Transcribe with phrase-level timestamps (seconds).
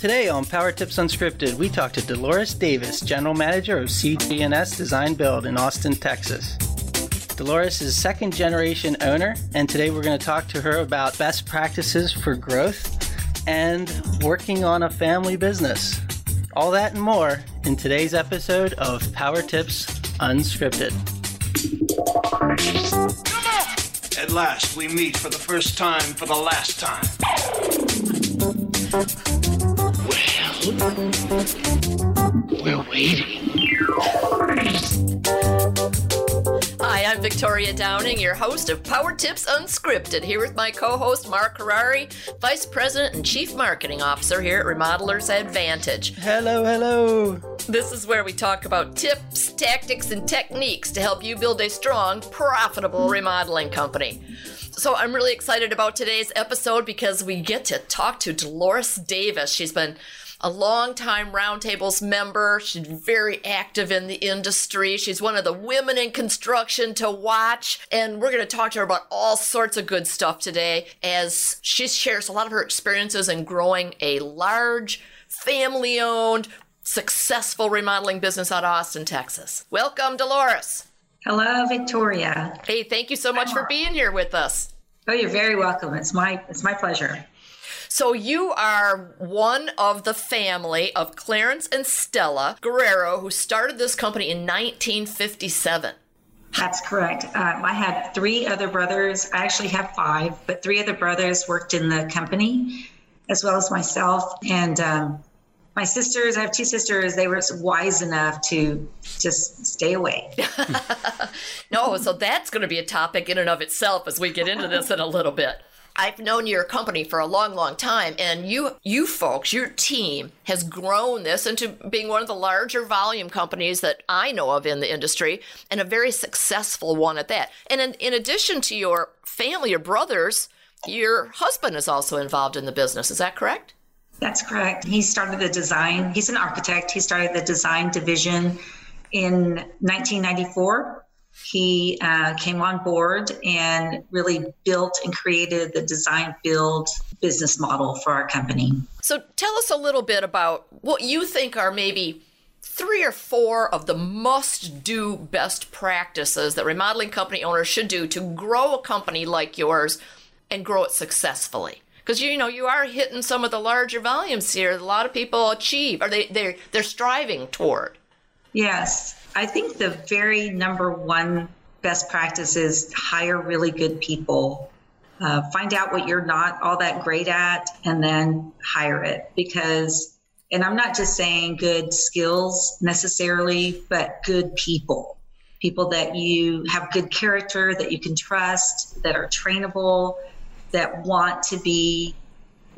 [0.00, 5.12] Today on Power Tips Unscripted, we talk to Dolores Davis, General Manager of CG&S Design
[5.12, 6.56] Build in Austin, Texas.
[7.36, 11.44] Dolores is second generation owner, and today we're going to talk to her about best
[11.44, 13.12] practices for growth
[13.46, 13.92] and
[14.22, 16.00] working on a family business.
[16.56, 19.84] All that and more in today's episode of Power Tips
[20.18, 20.94] Unscripted.
[24.18, 27.04] At last, we meet for the first time for the last time.
[30.78, 30.94] Well,
[32.62, 33.50] we're waiting.
[36.78, 41.28] Hi, I'm Victoria Downing, your host of Power Tips Unscripted, here with my co host
[41.28, 42.08] Mark Harari,
[42.40, 46.14] Vice President and Chief Marketing Officer here at Remodelers Advantage.
[46.14, 47.34] Hello, hello.
[47.68, 51.68] This is where we talk about tips, tactics, and techniques to help you build a
[51.68, 54.22] strong, profitable remodeling company.
[54.80, 59.52] So I'm really excited about today's episode because we get to talk to Dolores Davis.
[59.52, 59.96] She's been
[60.40, 62.60] a longtime Roundtables member.
[62.64, 64.96] She's very active in the industry.
[64.96, 67.86] She's one of the women in construction to watch.
[67.92, 71.58] And we're going to talk to her about all sorts of good stuff today as
[71.62, 76.48] she shares a lot of her experiences in growing a large, family owned,
[76.82, 79.64] successful remodeling business out of Austin, Texas.
[79.70, 80.86] Welcome, Dolores.
[81.24, 82.58] Hello, Victoria.
[82.66, 84.72] Hey, thank you so much for being here with us.
[85.06, 85.94] Oh, you're very welcome.
[85.94, 87.26] It's my it's my pleasure.
[87.92, 93.96] So you are one of the family of Clarence and Stella Guerrero who started this
[93.96, 95.96] company in 1957.
[96.56, 97.24] That's correct.
[97.34, 99.28] Um, I had three other brothers.
[99.34, 102.88] I actually have five, but three other brothers worked in the company,
[103.28, 104.34] as well as myself.
[104.48, 105.18] And um,
[105.74, 110.32] my sisters, I have two sisters, they were wise enough to just stay away.
[111.72, 114.46] no, so that's going to be a topic in and of itself as we get
[114.46, 115.60] into this in a little bit.
[115.96, 120.32] I've known your company for a long, long time, and you, you folks, your team
[120.44, 124.66] has grown this into being one of the larger volume companies that I know of
[124.66, 127.50] in the industry, and a very successful one at that.
[127.68, 130.48] And in, in addition to your family, your brothers,
[130.86, 133.10] your husband is also involved in the business.
[133.10, 133.74] Is that correct?
[134.18, 134.84] That's correct.
[134.84, 136.12] He started the design.
[136.12, 136.90] He's an architect.
[136.90, 138.58] He started the design division
[139.12, 146.88] in 1994 he uh, came on board and really built and created the design build
[147.20, 148.72] business model for our company.
[149.02, 152.22] So tell us a little bit about what you think are maybe
[152.62, 158.06] three or four of the must do best practices that remodeling company owners should do
[158.06, 159.98] to grow a company like yours
[160.50, 161.82] and grow it successfully.
[161.98, 165.06] Because you know you are hitting some of the larger volumes here that a lot
[165.06, 167.96] of people achieve or they they're, they're striving toward.
[168.52, 171.48] Yes I think the very number one
[171.82, 174.70] best practice is hire really good people.
[175.20, 180.18] Uh, find out what you're not all that great at and then hire it because
[180.50, 185.18] and i'm not just saying good skills necessarily but good people
[185.60, 190.14] people that you have good character that you can trust that are trainable
[190.72, 192.14] that want to be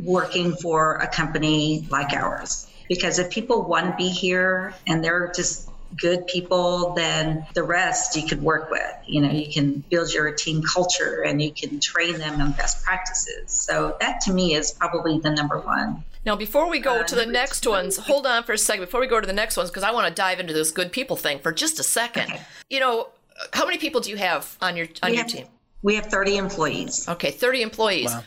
[0.01, 5.31] working for a company like ours because if people want to be here and they're
[5.35, 8.95] just good people, then the rest you can work with.
[9.07, 12.85] You know, you can build your team culture and you can train them on best
[12.85, 13.51] practices.
[13.51, 16.05] So that to me is probably the number one.
[16.25, 18.85] Now, before we go uh, to the next ones, hold on for a second.
[18.85, 20.93] Before we go to the next ones, because I want to dive into this good
[20.93, 22.31] people thing for just a second.
[22.31, 22.41] Okay.
[22.71, 23.09] You know,
[23.53, 25.47] how many people do you have on your on we your have, team?
[25.83, 27.09] We have thirty employees.
[27.09, 28.13] Okay, thirty employees.
[28.13, 28.23] Wow.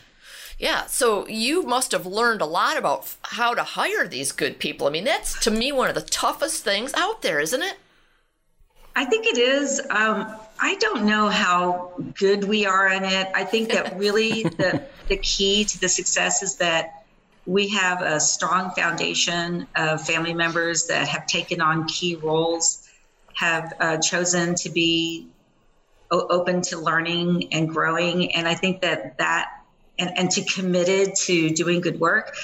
[0.58, 4.86] Yeah, so you must have learned a lot about how to hire these good people.
[4.86, 7.76] I mean, that's to me one of the toughest things out there, isn't it?
[8.94, 9.80] I think it is.
[9.90, 13.28] Um, I don't know how good we are in it.
[13.34, 17.04] I think that really the the key to the success is that
[17.44, 22.88] we have a strong foundation of family members that have taken on key roles,
[23.34, 25.28] have uh, chosen to be
[26.10, 29.55] o- open to learning and growing, and I think that that
[29.98, 32.34] and, and to committed to doing good work.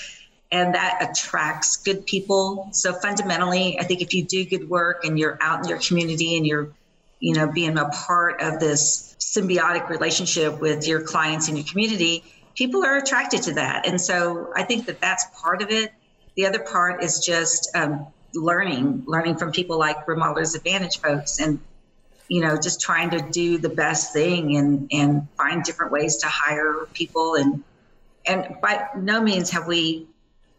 [0.50, 2.68] And that attracts good people.
[2.72, 6.36] So fundamentally i think if you do good work and you're out in your community
[6.36, 6.68] and you're
[7.20, 12.24] you know being a part of this symbiotic relationship with your clients and your community
[12.54, 13.86] people are attracted to that.
[13.86, 15.92] And so i think that that's part of it.
[16.36, 21.60] The other part is just um, learning learning from people like remodelers advantage folks and
[22.28, 26.26] you know, just trying to do the best thing and and find different ways to
[26.28, 27.62] hire people and
[28.26, 30.06] and by no means have we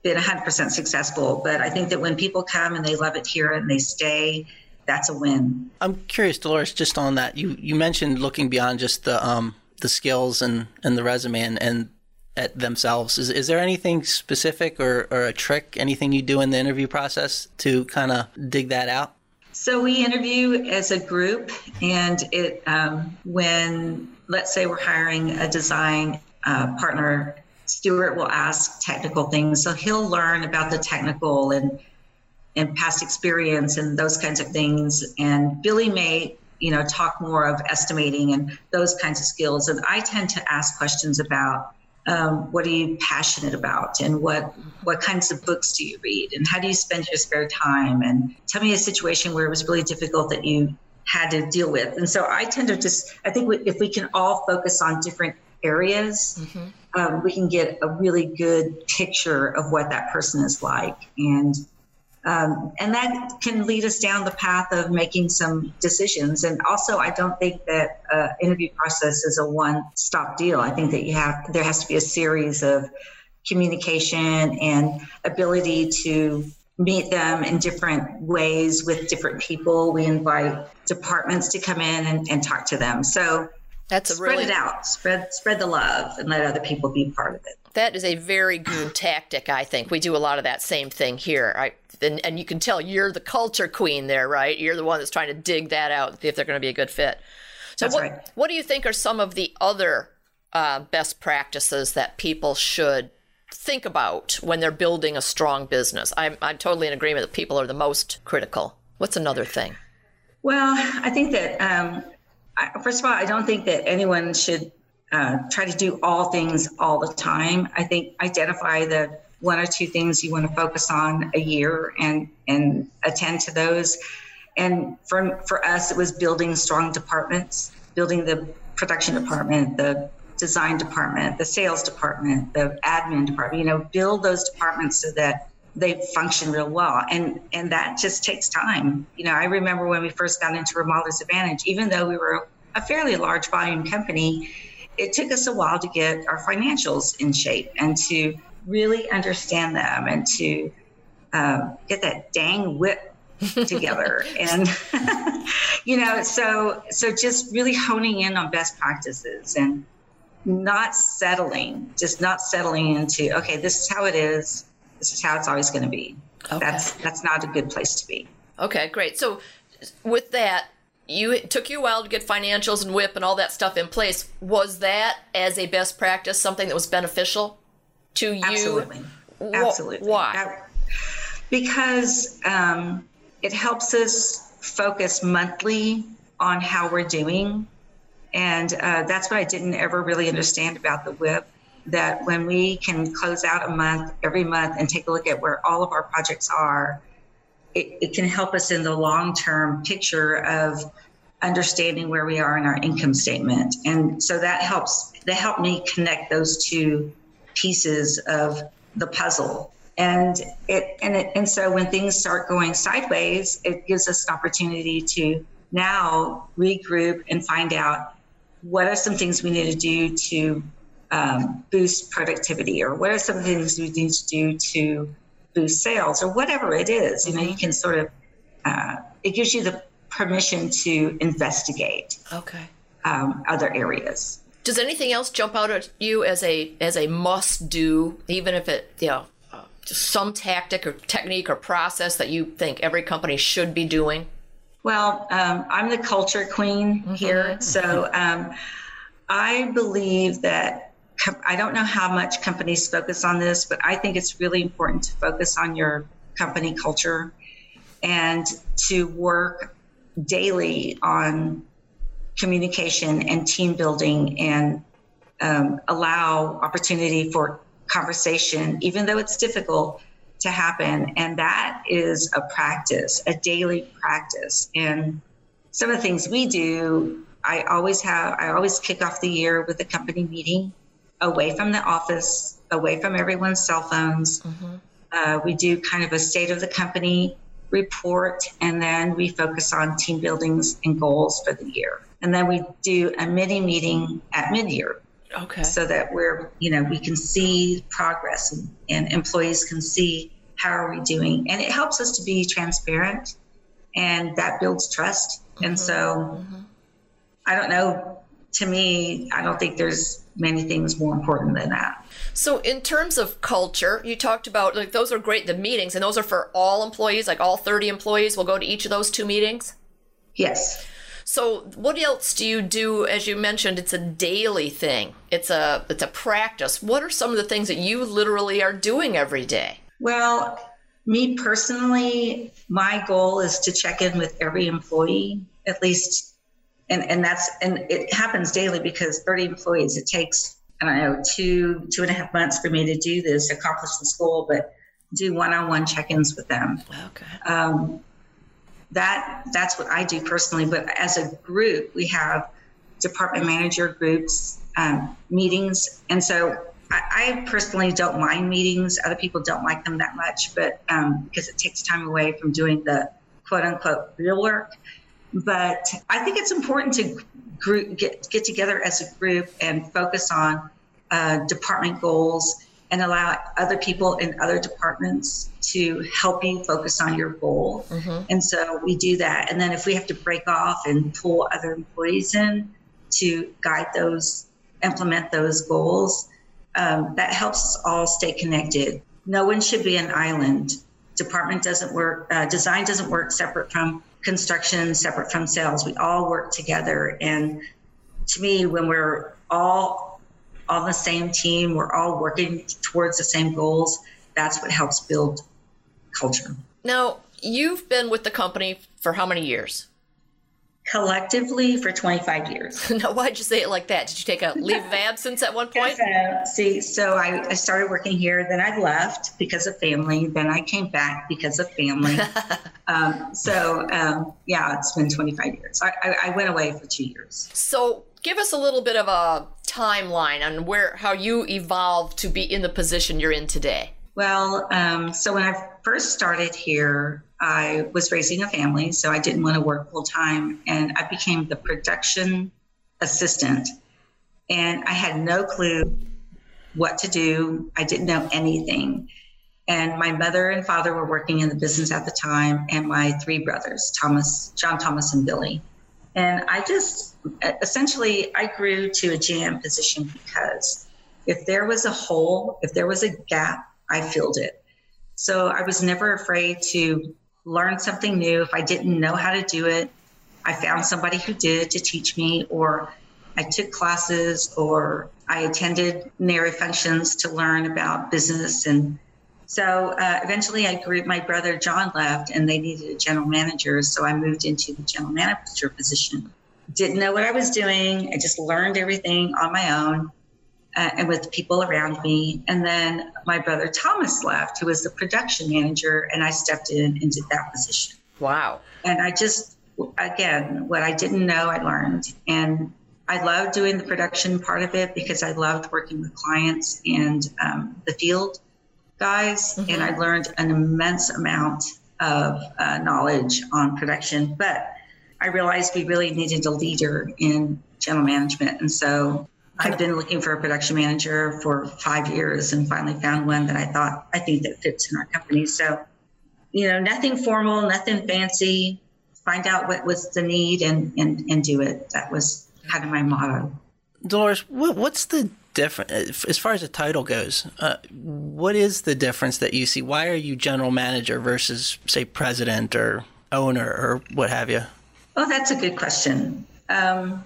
[0.03, 3.53] been 100% successful, but I think that when people come and they love it here
[3.53, 4.45] and they stay,
[4.85, 5.71] that's a win.
[5.79, 7.37] I'm curious, Dolores, just on that.
[7.37, 11.61] You you mentioned looking beyond just the um the skills and and the resume and,
[11.61, 11.89] and
[12.35, 13.17] at themselves.
[13.17, 16.87] Is, is there anything specific or, or a trick, anything you do in the interview
[16.87, 19.15] process to kind of dig that out?
[19.63, 21.49] So we interview as a group,
[21.81, 28.81] and it um, when let's say we're hiring a design uh, partner, Stuart will ask
[28.81, 31.79] technical things, so he'll learn about the technical and
[32.57, 35.15] and past experience and those kinds of things.
[35.17, 39.79] And Billy may you know talk more of estimating and those kinds of skills, and
[39.87, 41.73] I tend to ask questions about
[42.07, 44.53] um, what are you passionate about and what
[44.83, 48.01] what kinds of books do you read and how do you spend your spare time?
[48.01, 51.71] And tell me a situation where it was really difficult that you had to deal
[51.71, 51.97] with.
[51.97, 55.35] And so i tend to just i think if we can all focus on different
[55.63, 56.99] areas mm-hmm.
[56.99, 60.97] um, we can get a really good picture of what that person is like.
[61.17, 61.55] And
[62.25, 66.43] um, and that can lead us down the path of making some decisions.
[66.43, 70.59] And also, I don't think that uh, interview process is a one-stop deal.
[70.59, 72.89] I think that you have there has to be a series of
[73.47, 76.45] communication and ability to
[76.77, 79.91] meet them in different ways with different people.
[79.91, 83.03] We invite departments to come in and, and talk to them.
[83.03, 83.49] So
[83.89, 87.11] that's a spread really, it out, spread spread the love, and let other people be
[87.11, 87.57] part of it.
[87.73, 89.49] That is a very good tactic.
[89.49, 91.53] I think we do a lot of that same thing here.
[91.57, 91.73] I,
[92.03, 94.57] and, and you can tell you're the culture queen there, right?
[94.57, 96.73] You're the one that's trying to dig that out if they're going to be a
[96.73, 97.19] good fit.
[97.75, 98.31] So, that's what right.
[98.35, 100.09] what do you think are some of the other
[100.53, 103.09] uh, best practices that people should
[103.51, 106.13] think about when they're building a strong business?
[106.15, 108.77] I'm I'm totally in agreement that people are the most critical.
[108.97, 109.75] What's another thing?
[110.43, 112.03] Well, I think that um,
[112.57, 114.71] I, first of all, I don't think that anyone should
[115.11, 117.69] uh, try to do all things all the time.
[117.75, 121.91] I think identify the one or two things you want to focus on a year
[121.99, 123.97] and and attend to those.
[124.57, 130.09] And for for us, it was building strong departments, building the production department, the
[130.39, 133.59] design department, the sales department, the admin department.
[133.63, 135.41] You know, build those departments so that
[135.75, 140.03] they function real well and and that just takes time you know i remember when
[140.03, 144.47] we first got into remodelers advantage even though we were a fairly large volume company
[144.97, 149.75] it took us a while to get our financials in shape and to really understand
[149.75, 150.71] them and to
[151.33, 153.15] uh, get that dang WIP
[153.67, 154.69] together and
[155.85, 159.83] you know so so just really honing in on best practices and
[160.45, 164.65] not settling just not settling into okay this is how it is
[165.03, 166.15] this is how it's always going to be.
[166.45, 166.59] Okay.
[166.59, 168.25] That's that's not a good place to be.
[168.57, 169.19] Okay, great.
[169.19, 169.41] So
[170.01, 170.67] with that,
[171.09, 173.75] you it took you a while to get financials and WIP and all that stuff
[173.75, 174.29] in place.
[174.39, 177.59] Was that as a best practice something that was beneficial
[178.15, 178.41] to you?
[178.43, 179.01] Absolutely.
[179.53, 180.07] Absolutely.
[180.07, 180.31] Why?
[180.33, 180.69] That,
[181.49, 183.07] because um,
[183.41, 186.05] it helps us focus monthly
[186.39, 187.67] on how we're doing.
[188.33, 191.47] And uh, that's what I didn't ever really understand about the WIP
[191.87, 195.41] that when we can close out a month every month and take a look at
[195.41, 197.01] where all of our projects are,
[197.75, 200.91] it, it can help us in the long term picture of
[201.41, 203.75] understanding where we are in our income statement.
[203.85, 207.11] And so that helps, that helped me connect those two
[207.55, 208.61] pieces of
[208.95, 209.73] the puzzle.
[209.97, 210.35] And
[210.67, 215.01] it and it and so when things start going sideways, it gives us an opportunity
[215.01, 218.15] to now regroup and find out
[218.61, 220.63] what are some things we need to do to
[221.11, 225.13] um, boost productivity or what are some things we need to do to
[225.53, 227.27] boost sales or whatever it is.
[227.27, 228.09] You know you can sort of
[228.65, 232.65] uh, it gives you the permission to investigate okay.
[233.03, 237.69] um, other areas does anything else jump out at you as a as a must
[237.69, 242.29] do even if it you know uh, just some tactic or technique or process that
[242.29, 244.25] you think every company should be doing
[244.83, 247.13] well um, i'm the culture queen mm-hmm.
[247.15, 248.51] here so um,
[249.29, 250.93] i believe that
[251.45, 255.03] I don't know how much companies focus on this, but I think it's really important
[255.03, 256.05] to focus on your
[256.35, 257.31] company culture
[258.01, 258.45] and
[258.87, 259.75] to work
[260.21, 261.63] daily on
[262.37, 264.83] communication and team building and
[265.41, 270.01] um, allow opportunity for conversation, even though it's difficult
[270.39, 271.13] to happen.
[271.15, 274.69] And that is a practice, a daily practice.
[274.75, 275.21] And
[275.71, 279.63] some of the things we do, I always have, I always kick off the year
[279.63, 280.71] with a company meeting
[281.21, 284.41] away from the office, away from everyone's cell phones.
[284.41, 284.75] Mm-hmm.
[285.11, 287.37] Uh, we do kind of a state of the company
[287.69, 292.01] report, and then we focus on team buildings and goals for the year.
[292.23, 295.01] And then we do a mini meeting at mid year.
[295.37, 295.63] Okay.
[295.63, 300.71] So that we're, you know, we can see progress and, and employees can see how
[300.71, 301.49] are we doing.
[301.49, 303.35] And it helps us to be transparent
[303.95, 305.43] and that builds trust.
[305.55, 305.65] Mm-hmm.
[305.65, 306.61] And so mm-hmm.
[307.45, 312.05] I don't know to me, I don't think there's many things more important than that.
[312.33, 316.03] So, in terms of culture, you talked about like those are great, the meetings, and
[316.03, 319.09] those are for all employees, like all 30 employees will go to each of those
[319.09, 319.75] two meetings?
[320.35, 320.87] Yes.
[321.25, 323.05] So, what else do you do?
[323.05, 325.13] As you mentioned, it's a daily thing.
[325.31, 326.81] It's a it's a practice.
[326.81, 329.79] What are some of the things that you literally are doing every day?
[329.99, 330.59] Well,
[331.05, 336.35] me personally, my goal is to check in with every employee at least,
[336.89, 339.97] and and that's and it happens daily because 30 employees.
[339.97, 343.21] It takes I don't know two two and a half months for me to do
[343.21, 344.73] this, accomplish this goal, but
[345.15, 346.81] do one-on-one check-ins with them.
[347.07, 347.25] Okay.
[347.45, 347.99] Um,
[348.93, 350.65] that that's what I do personally.
[350.65, 352.49] But as a group, we have
[352.99, 356.57] department manager groups um, meetings, and so
[356.91, 358.99] I, I, personally don't mind meetings.
[359.05, 362.51] Other people don't like them that much, but um, because it takes time away from
[362.51, 363.11] doing the
[363.47, 364.73] quote unquote real work.
[365.33, 367.19] But I think it's important to
[367.59, 370.69] group, get get together as a group and focus on
[371.11, 377.17] uh, department goals and allow other people in other departments to help you focus on
[377.17, 377.87] your goal.
[377.89, 378.25] Mm-hmm.
[378.29, 379.51] And so we do that.
[379.51, 382.71] And then if we have to break off and pull other employees in
[383.13, 384.45] to guide those,
[384.83, 386.29] implement those goals,
[386.75, 389.01] um, that helps us all stay connected.
[389.25, 390.73] No one should be an island.
[391.15, 395.83] Department doesn't work, uh, design doesn't work separate from construction, separate from sales.
[395.83, 397.17] We all work together.
[397.19, 397.59] And
[398.27, 400.12] to me, when we're all
[400.69, 403.99] on the same team, we're all working towards the same goals.
[404.35, 405.41] That's what helps build
[406.19, 406.55] culture.
[406.83, 409.87] Now, you've been with the company for how many years?
[410.91, 412.89] Collectively for 25 years.
[413.03, 414.07] now, why'd you say it like that?
[414.07, 415.97] Did you take a leave of absence at one point?
[416.45, 420.61] See, so I, I started working here, then I left because of family, then I
[420.61, 422.17] came back because of family.
[422.87, 425.81] um, so, um, yeah, it's been 25 years.
[425.81, 427.49] I, I, I went away for two years.
[427.53, 432.29] So, give us a little bit of a timeline on where how you evolved to
[432.29, 433.91] be in the position you're in today.
[434.15, 439.19] Well, um, so when I first started here, I was raising a family, so I
[439.19, 442.51] didn't want to work full time, and I became the production
[443.01, 443.67] assistant.
[444.49, 445.97] And I had no clue
[446.75, 447.71] what to do.
[447.75, 449.09] I didn't know anything.
[449.67, 453.13] And my mother and father were working in the business at the time, and my
[453.23, 455.61] three brothers, Thomas, John Thomas, and Billy.
[456.15, 457.15] And I just
[457.61, 460.87] essentially I grew to a GM position because
[461.25, 464.63] if there was a hole, if there was a gap, I filled it.
[465.15, 467.15] So I was never afraid to
[467.45, 468.41] learn something new.
[468.41, 469.89] If I didn't know how to do it,
[470.45, 472.91] I found somebody who did to teach me, or
[473.37, 478.99] I took classes, or I attended NARI functions to learn about business and
[479.45, 481.03] so uh, eventually, I grew.
[481.03, 483.81] My brother John left, and they needed a general manager.
[483.81, 486.31] So I moved into the general manager position.
[486.73, 488.13] Didn't know what I was doing.
[488.13, 490.11] I just learned everything on my own
[490.75, 492.43] uh, and with people around me.
[492.47, 496.97] And then my brother Thomas left, who was the production manager, and I stepped in
[497.01, 497.97] and did that position.
[498.19, 498.61] Wow.
[498.83, 499.57] And I just,
[499.97, 502.13] again, what I didn't know, I learned.
[502.27, 502.73] And
[503.07, 507.29] I loved doing the production part of it because I loved working with clients and
[507.43, 508.39] um, the field
[509.03, 509.69] guys, mm-hmm.
[509.69, 511.63] and I learned an immense amount
[511.99, 514.33] of uh, knowledge on production.
[514.35, 514.73] But
[515.19, 519.27] I realized we really needed a leader in general management, and so
[519.59, 523.57] I've been looking for a production manager for five years, and finally found one that
[523.57, 525.45] I thought I think that fits in our company.
[525.45, 525.65] So,
[526.53, 528.79] you know, nothing formal, nothing fancy.
[529.25, 531.89] Find out what was the need and and and do it.
[531.89, 533.51] That was kind of my motto.
[534.05, 538.95] Dolores, what, what's the different as far as the title goes uh, what is the
[538.95, 539.81] difference that you see?
[539.81, 544.61] Why are you general manager versus say president or owner or what have you?
[545.15, 546.45] Oh that's a good question.
[546.69, 547.23] Um,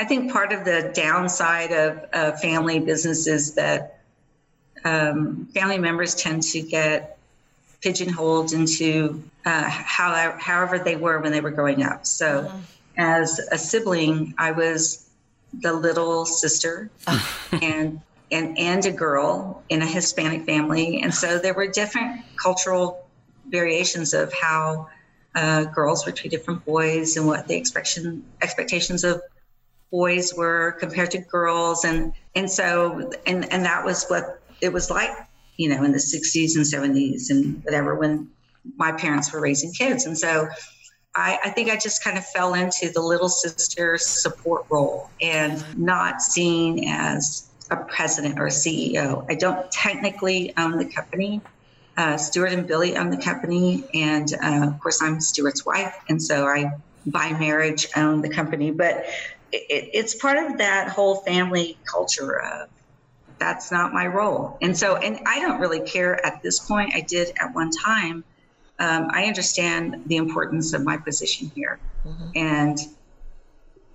[0.00, 4.00] i think part of the downside of uh, family businesses is that
[4.84, 7.18] um, family members tend to get
[7.80, 12.06] pigeonholed into uh, how, however they were when they were growing up.
[12.06, 12.58] So mm-hmm.
[12.96, 15.07] as a sibling i was
[15.52, 16.90] the little sister
[17.62, 18.00] and
[18.30, 23.06] and and a girl in a Hispanic family, and so there were different cultural
[23.46, 24.88] variations of how
[25.34, 29.22] uh, girls were treated from boys and what the expectation expectations of
[29.90, 34.90] boys were compared to girls, and and so and and that was what it was
[34.90, 35.10] like,
[35.56, 38.28] you know, in the 60s and 70s and whatever when
[38.76, 40.48] my parents were raising kids, and so
[41.18, 45.64] I, I, think I just kind of fell into the little sister support role and
[45.76, 49.26] not seen as a president or a CEO.
[49.28, 51.40] I don't technically own the company.
[51.96, 56.22] Uh, Stuart and Billy own the company, and uh, of course, I'm Stuart's wife, and
[56.22, 56.70] so I,
[57.04, 58.70] by marriage, own the company.
[58.70, 59.06] But
[59.50, 62.68] it, it's part of that whole family culture of
[63.40, 64.56] that's not my role.
[64.62, 66.94] And so, and I don't really care at this point.
[66.94, 68.22] I did at one time.
[68.78, 71.78] Um, I understand the importance of my position here.
[72.06, 72.30] Mm-hmm.
[72.36, 72.78] And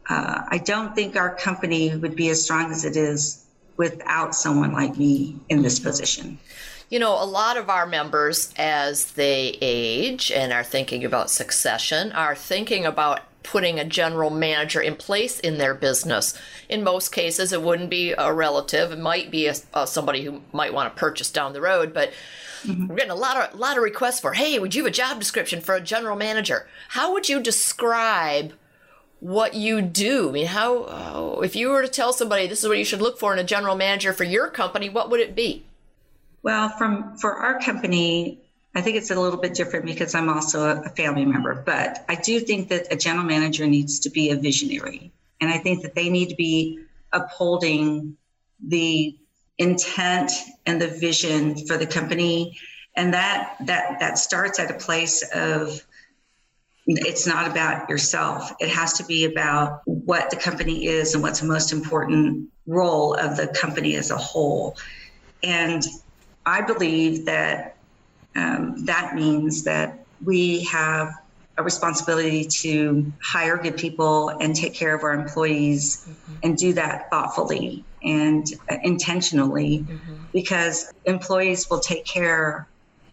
[0.09, 3.45] uh, I don't think our company would be as strong as it is
[3.77, 5.89] without someone like me in this mm-hmm.
[5.89, 6.39] position.
[6.89, 12.11] You know, a lot of our members, as they age and are thinking about succession,
[12.11, 16.33] are thinking about putting a general manager in place in their business.
[16.69, 18.91] In most cases, it wouldn't be a relative.
[18.91, 22.12] It might be a, somebody who might want to purchase down the road, but
[22.63, 22.88] mm-hmm.
[22.88, 25.19] we're getting a lot of lot of requests for, "Hey, would you have a job
[25.19, 28.53] description for a general manager?" How would you describe
[29.19, 30.29] what you do?
[30.29, 33.01] I mean, how uh, if you were to tell somebody this is what you should
[33.01, 35.65] look for in a general manager for your company, what would it be?
[36.43, 38.42] Well, from for our company,
[38.75, 42.15] I think it's a little bit different because I'm also a family member, but I
[42.15, 45.11] do think that a general manager needs to be a visionary.
[45.39, 46.79] And I think that they need to be
[47.11, 48.17] upholding
[48.65, 49.15] the
[49.57, 50.31] intent
[50.65, 52.57] and the vision for the company.
[52.95, 55.85] And that that that starts at a place of
[56.85, 58.53] it's not about yourself.
[58.59, 63.13] It has to be about what the company is and what's the most important role
[63.13, 64.77] of the company as a whole.
[65.43, 65.83] And
[66.45, 67.72] I believe that
[68.35, 71.13] um, that means that we have
[71.57, 76.33] a responsibility to hire good people and take care of our employees mm-hmm.
[76.43, 78.47] and do that thoughtfully and
[78.83, 80.15] intentionally mm-hmm.
[80.33, 82.67] because employees will take care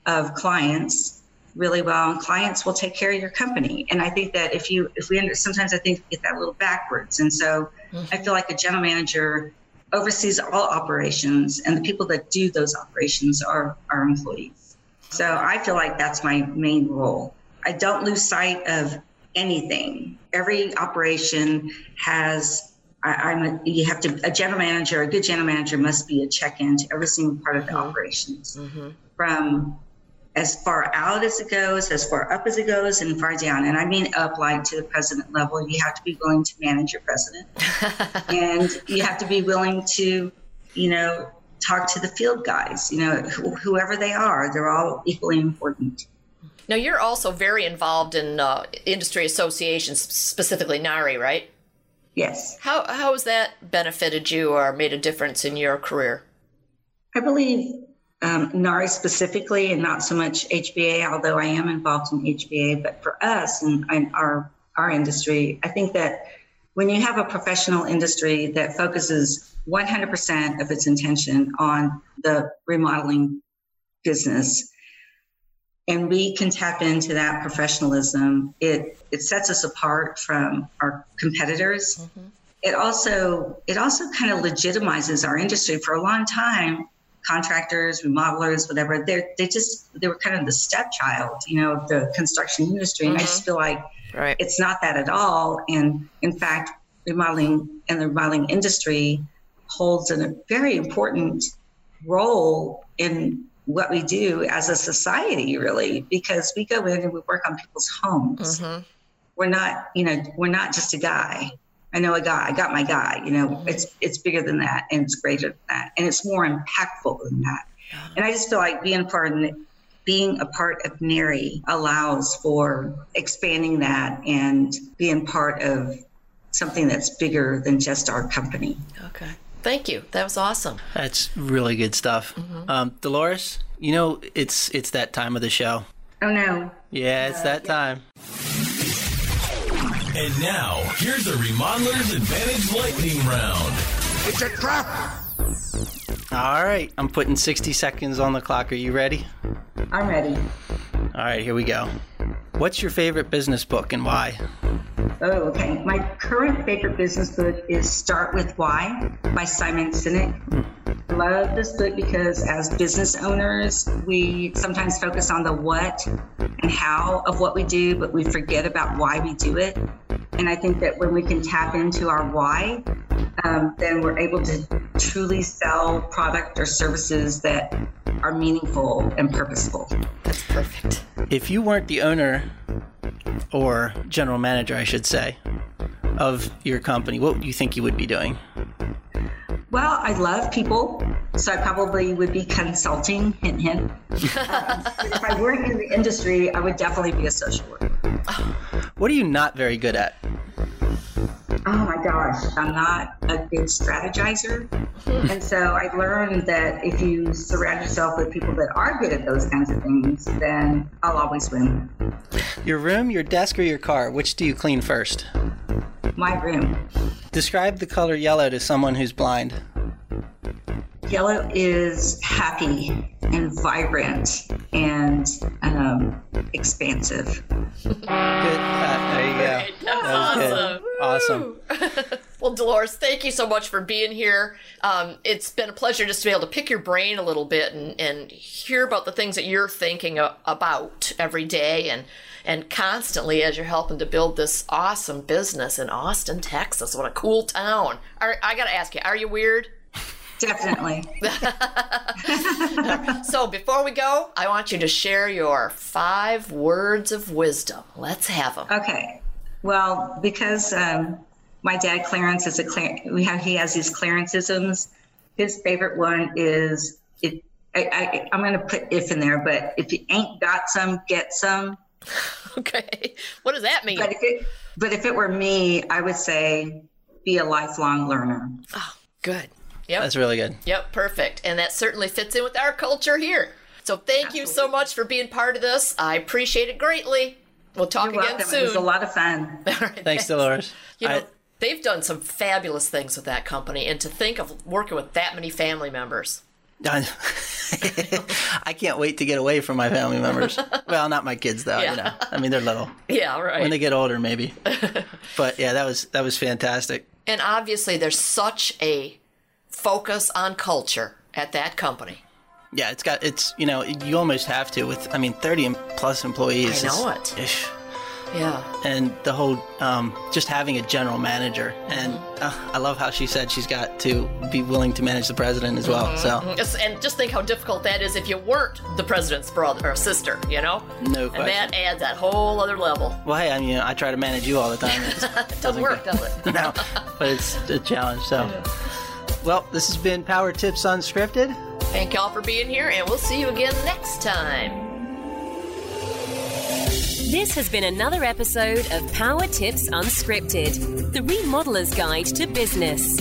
[0.06, 1.20] of clients
[1.54, 4.70] really well and clients will take care of your company and i think that if
[4.70, 8.04] you if we sometimes i think we get that a little backwards and so mm-hmm.
[8.12, 9.52] i feel like a general manager
[9.92, 14.52] oversees all operations and the people that do those operations are our employees
[15.10, 17.34] so I feel like that's my main role.
[17.64, 18.96] I don't lose sight of
[19.34, 20.18] anything.
[20.32, 22.70] Every operation has
[23.02, 26.22] I, am a, you have to a general manager, a good general manager must be
[26.22, 27.88] a check-in to every single part of the mm-hmm.
[27.88, 28.90] operations, mm-hmm.
[29.16, 29.78] from
[30.36, 33.64] as far out as it goes, as far up as it goes, and far down.
[33.64, 35.66] And I mean up, like to the president level.
[35.66, 37.48] You have to be willing to manage your president,
[38.28, 40.30] and you have to be willing to,
[40.74, 41.30] you know,
[41.66, 46.06] talk to the field guys, you know, wh- whoever they are, they're all equally important.
[46.68, 51.50] Now, you're also very involved in uh, industry associations, specifically NARI, right?
[52.14, 52.58] Yes.
[52.60, 56.22] How, how has that benefited you or made a difference in your career?
[57.16, 57.84] I believe
[58.22, 63.02] um, NARI specifically, and not so much HBA, although I am involved in HBA, but
[63.02, 66.26] for us and, and our, our industry, I think that
[66.74, 73.42] when you have a professional industry that focuses 100% of its intention on the remodeling
[74.04, 74.70] business
[75.90, 81.98] and we can tap into that professionalism it it sets us apart from our competitors
[82.00, 82.28] mm-hmm.
[82.62, 86.86] it also it also kind of legitimizes our industry for a long time
[87.26, 91.88] contractors remodelers whatever they're they just they were kind of the stepchild you know of
[91.88, 93.22] the construction industry and mm-hmm.
[93.22, 93.82] i just feel like
[94.14, 94.36] right.
[94.38, 96.70] it's not that at all and in fact
[97.06, 99.20] remodeling and the remodeling industry
[99.70, 101.44] holds a very important
[102.06, 107.20] role in what we do as a society, really, because we go in and we
[107.28, 108.60] work on people's homes.
[108.60, 108.82] Mm-hmm.
[109.36, 111.50] We're not, you know, we're not just a guy.
[111.92, 112.46] I know a guy.
[112.48, 113.22] I got my guy.
[113.24, 113.68] You know, mm-hmm.
[113.68, 117.40] it's it's bigger than that, and it's greater than that, and it's more impactful than
[117.42, 117.66] that.
[118.16, 119.56] And I just feel like being part of
[120.04, 125.98] being a part of NARI allows for expanding that and being part of
[126.52, 128.76] something that's bigger than just our company.
[129.06, 129.30] Okay.
[129.62, 130.04] Thank you.
[130.12, 130.78] That was awesome.
[130.94, 132.34] That's really good stuff.
[132.34, 132.70] Mm-hmm.
[132.70, 135.84] Um, Dolores, you know it's it's that time of the show.
[136.22, 136.70] Oh no.
[136.90, 137.68] Yeah, it's uh, that yeah.
[137.68, 138.02] time.
[140.16, 143.74] And now here's a Remodelers Advantage lightning round.
[144.26, 144.86] It's a trap.
[146.32, 148.70] All right, I'm putting 60 seconds on the clock.
[148.70, 149.26] Are you ready?
[149.90, 150.36] I'm ready.
[150.94, 151.88] All right, here we go.
[152.52, 154.38] What's your favorite business book and why?
[155.22, 155.82] Oh, okay.
[155.84, 160.34] My current favorite business book is Start with Why by Simon Sinek.
[161.08, 166.06] I love this book because as business owners, we sometimes focus on the what
[166.38, 169.78] and how of what we do, but we forget about why we do it.
[170.32, 172.82] And I think that when we can tap into our why,
[173.44, 174.66] um, then we're able to
[174.98, 177.76] truly sell product or services that
[178.22, 179.88] are meaningful and purposeful.
[180.24, 181.04] That's perfect.
[181.30, 182.50] If you weren't the owner
[183.52, 185.36] or general manager, I should say,
[186.18, 188.38] of your company, what would you think you would be doing?
[189.70, 191.02] Well, I love people,
[191.36, 193.32] so I probably would be consulting.
[193.34, 193.92] Hint, hint.
[194.10, 197.88] if I weren't in the industry, I would definitely be a social worker.
[198.96, 200.19] What are you not very good at?
[202.00, 204.66] My gosh, I'm not a good strategizer.
[205.30, 209.26] and so I learned that if you surround yourself with people that are good at
[209.26, 211.90] those kinds of things, then I'll always win.
[212.64, 214.10] Your room, your desk, or your car?
[214.10, 215.26] Which do you clean first?
[216.16, 216.88] My room.
[217.32, 219.60] Describe the color yellow to someone who's blind.
[221.10, 225.26] Yellow is happy and vibrant and
[225.62, 227.42] um, expansive.
[227.82, 228.04] Good.
[228.08, 229.84] Uh, there you go.
[229.84, 230.80] That was good.
[231.00, 231.56] awesome.
[231.80, 232.18] Awesome.
[232.40, 234.56] Well, Dolores, thank you so much for being here.
[234.80, 237.44] Um, it's been a pleasure just to be able to pick your brain a little
[237.44, 242.04] bit and, and hear about the things that you're thinking a- about every day and
[242.42, 246.94] and constantly as you're helping to build this awesome business in Austin, Texas.
[246.94, 247.98] What a cool town!
[248.18, 249.68] Are, I got to ask you, are you weird?
[250.40, 251.04] Definitely.
[253.24, 257.82] So before we go, I want you to share your five words of wisdom.
[257.96, 258.66] Let's have them.
[258.70, 259.20] Okay.
[259.62, 261.18] Well, because um,
[261.62, 264.88] my dad Clarence is a we have he has these Clarenceisms.
[265.36, 267.44] His favorite one is it.
[267.74, 271.00] I, I, I'm going to put if in there, but if you ain't got some,
[271.08, 271.76] get some.
[272.58, 273.96] Okay, what does that mean?
[273.96, 276.82] But if it, but if it were me, I would say
[277.24, 278.50] be a lifelong learner.
[278.74, 279.48] Oh, good.
[279.90, 280.02] Yep.
[280.02, 280.54] That's really good.
[280.66, 281.40] Yep, perfect.
[281.44, 283.54] And that certainly fits in with our culture here.
[283.82, 285.96] So thank you so much for being part of this.
[285.98, 287.38] I appreciate it greatly.
[287.74, 288.58] We'll talk You're again welcome.
[288.58, 289.58] It was a lot of fun.
[289.66, 290.72] All right, Thanks, Dolores.
[291.00, 291.24] You know, I-
[291.58, 295.34] they've done some fabulous things with that company, and to think of working with that
[295.34, 296.42] many family members.
[296.84, 300.58] I can't wait to get away from my family members.
[300.88, 301.78] Well, not my kids though.
[301.78, 301.90] Yeah.
[301.90, 302.88] You know, I mean they're little.
[303.08, 303.60] Yeah, right.
[303.60, 304.54] When they get older, maybe.
[305.36, 307.06] But yeah, that was that was fantastic.
[307.26, 309.19] and obviously, there's such a
[309.80, 312.18] focus on culture at that company.
[312.72, 316.24] Yeah, it's got it's you know you almost have to with I mean thirty plus
[316.24, 316.84] employees.
[316.84, 317.38] I know it.
[317.38, 317.66] ish.
[318.32, 318.62] Yeah.
[318.84, 323.26] And the whole um, just having a general manager, and uh, I love how she
[323.26, 326.16] said she's got to be willing to manage the president as well.
[326.16, 329.90] So Just, and just think how difficult that is if you weren't the president's brother
[329.90, 330.80] or sister, you know?
[331.02, 331.40] no question.
[331.40, 333.20] And that adds that whole other level.
[333.26, 335.02] well, hey, I mean I try to manage you all the time.
[335.10, 336.46] It It doesn't work, does it?
[336.54, 336.72] no,
[337.18, 338.22] but it's a challenge.
[338.22, 338.46] So,
[339.44, 341.56] well, this has been Power Tips Unscripted.
[341.84, 344.88] Thank y'all for being here, and we'll see you again next time.
[347.30, 353.20] This has been another episode of Power Tips Unscripted, the remodeler's guide to business.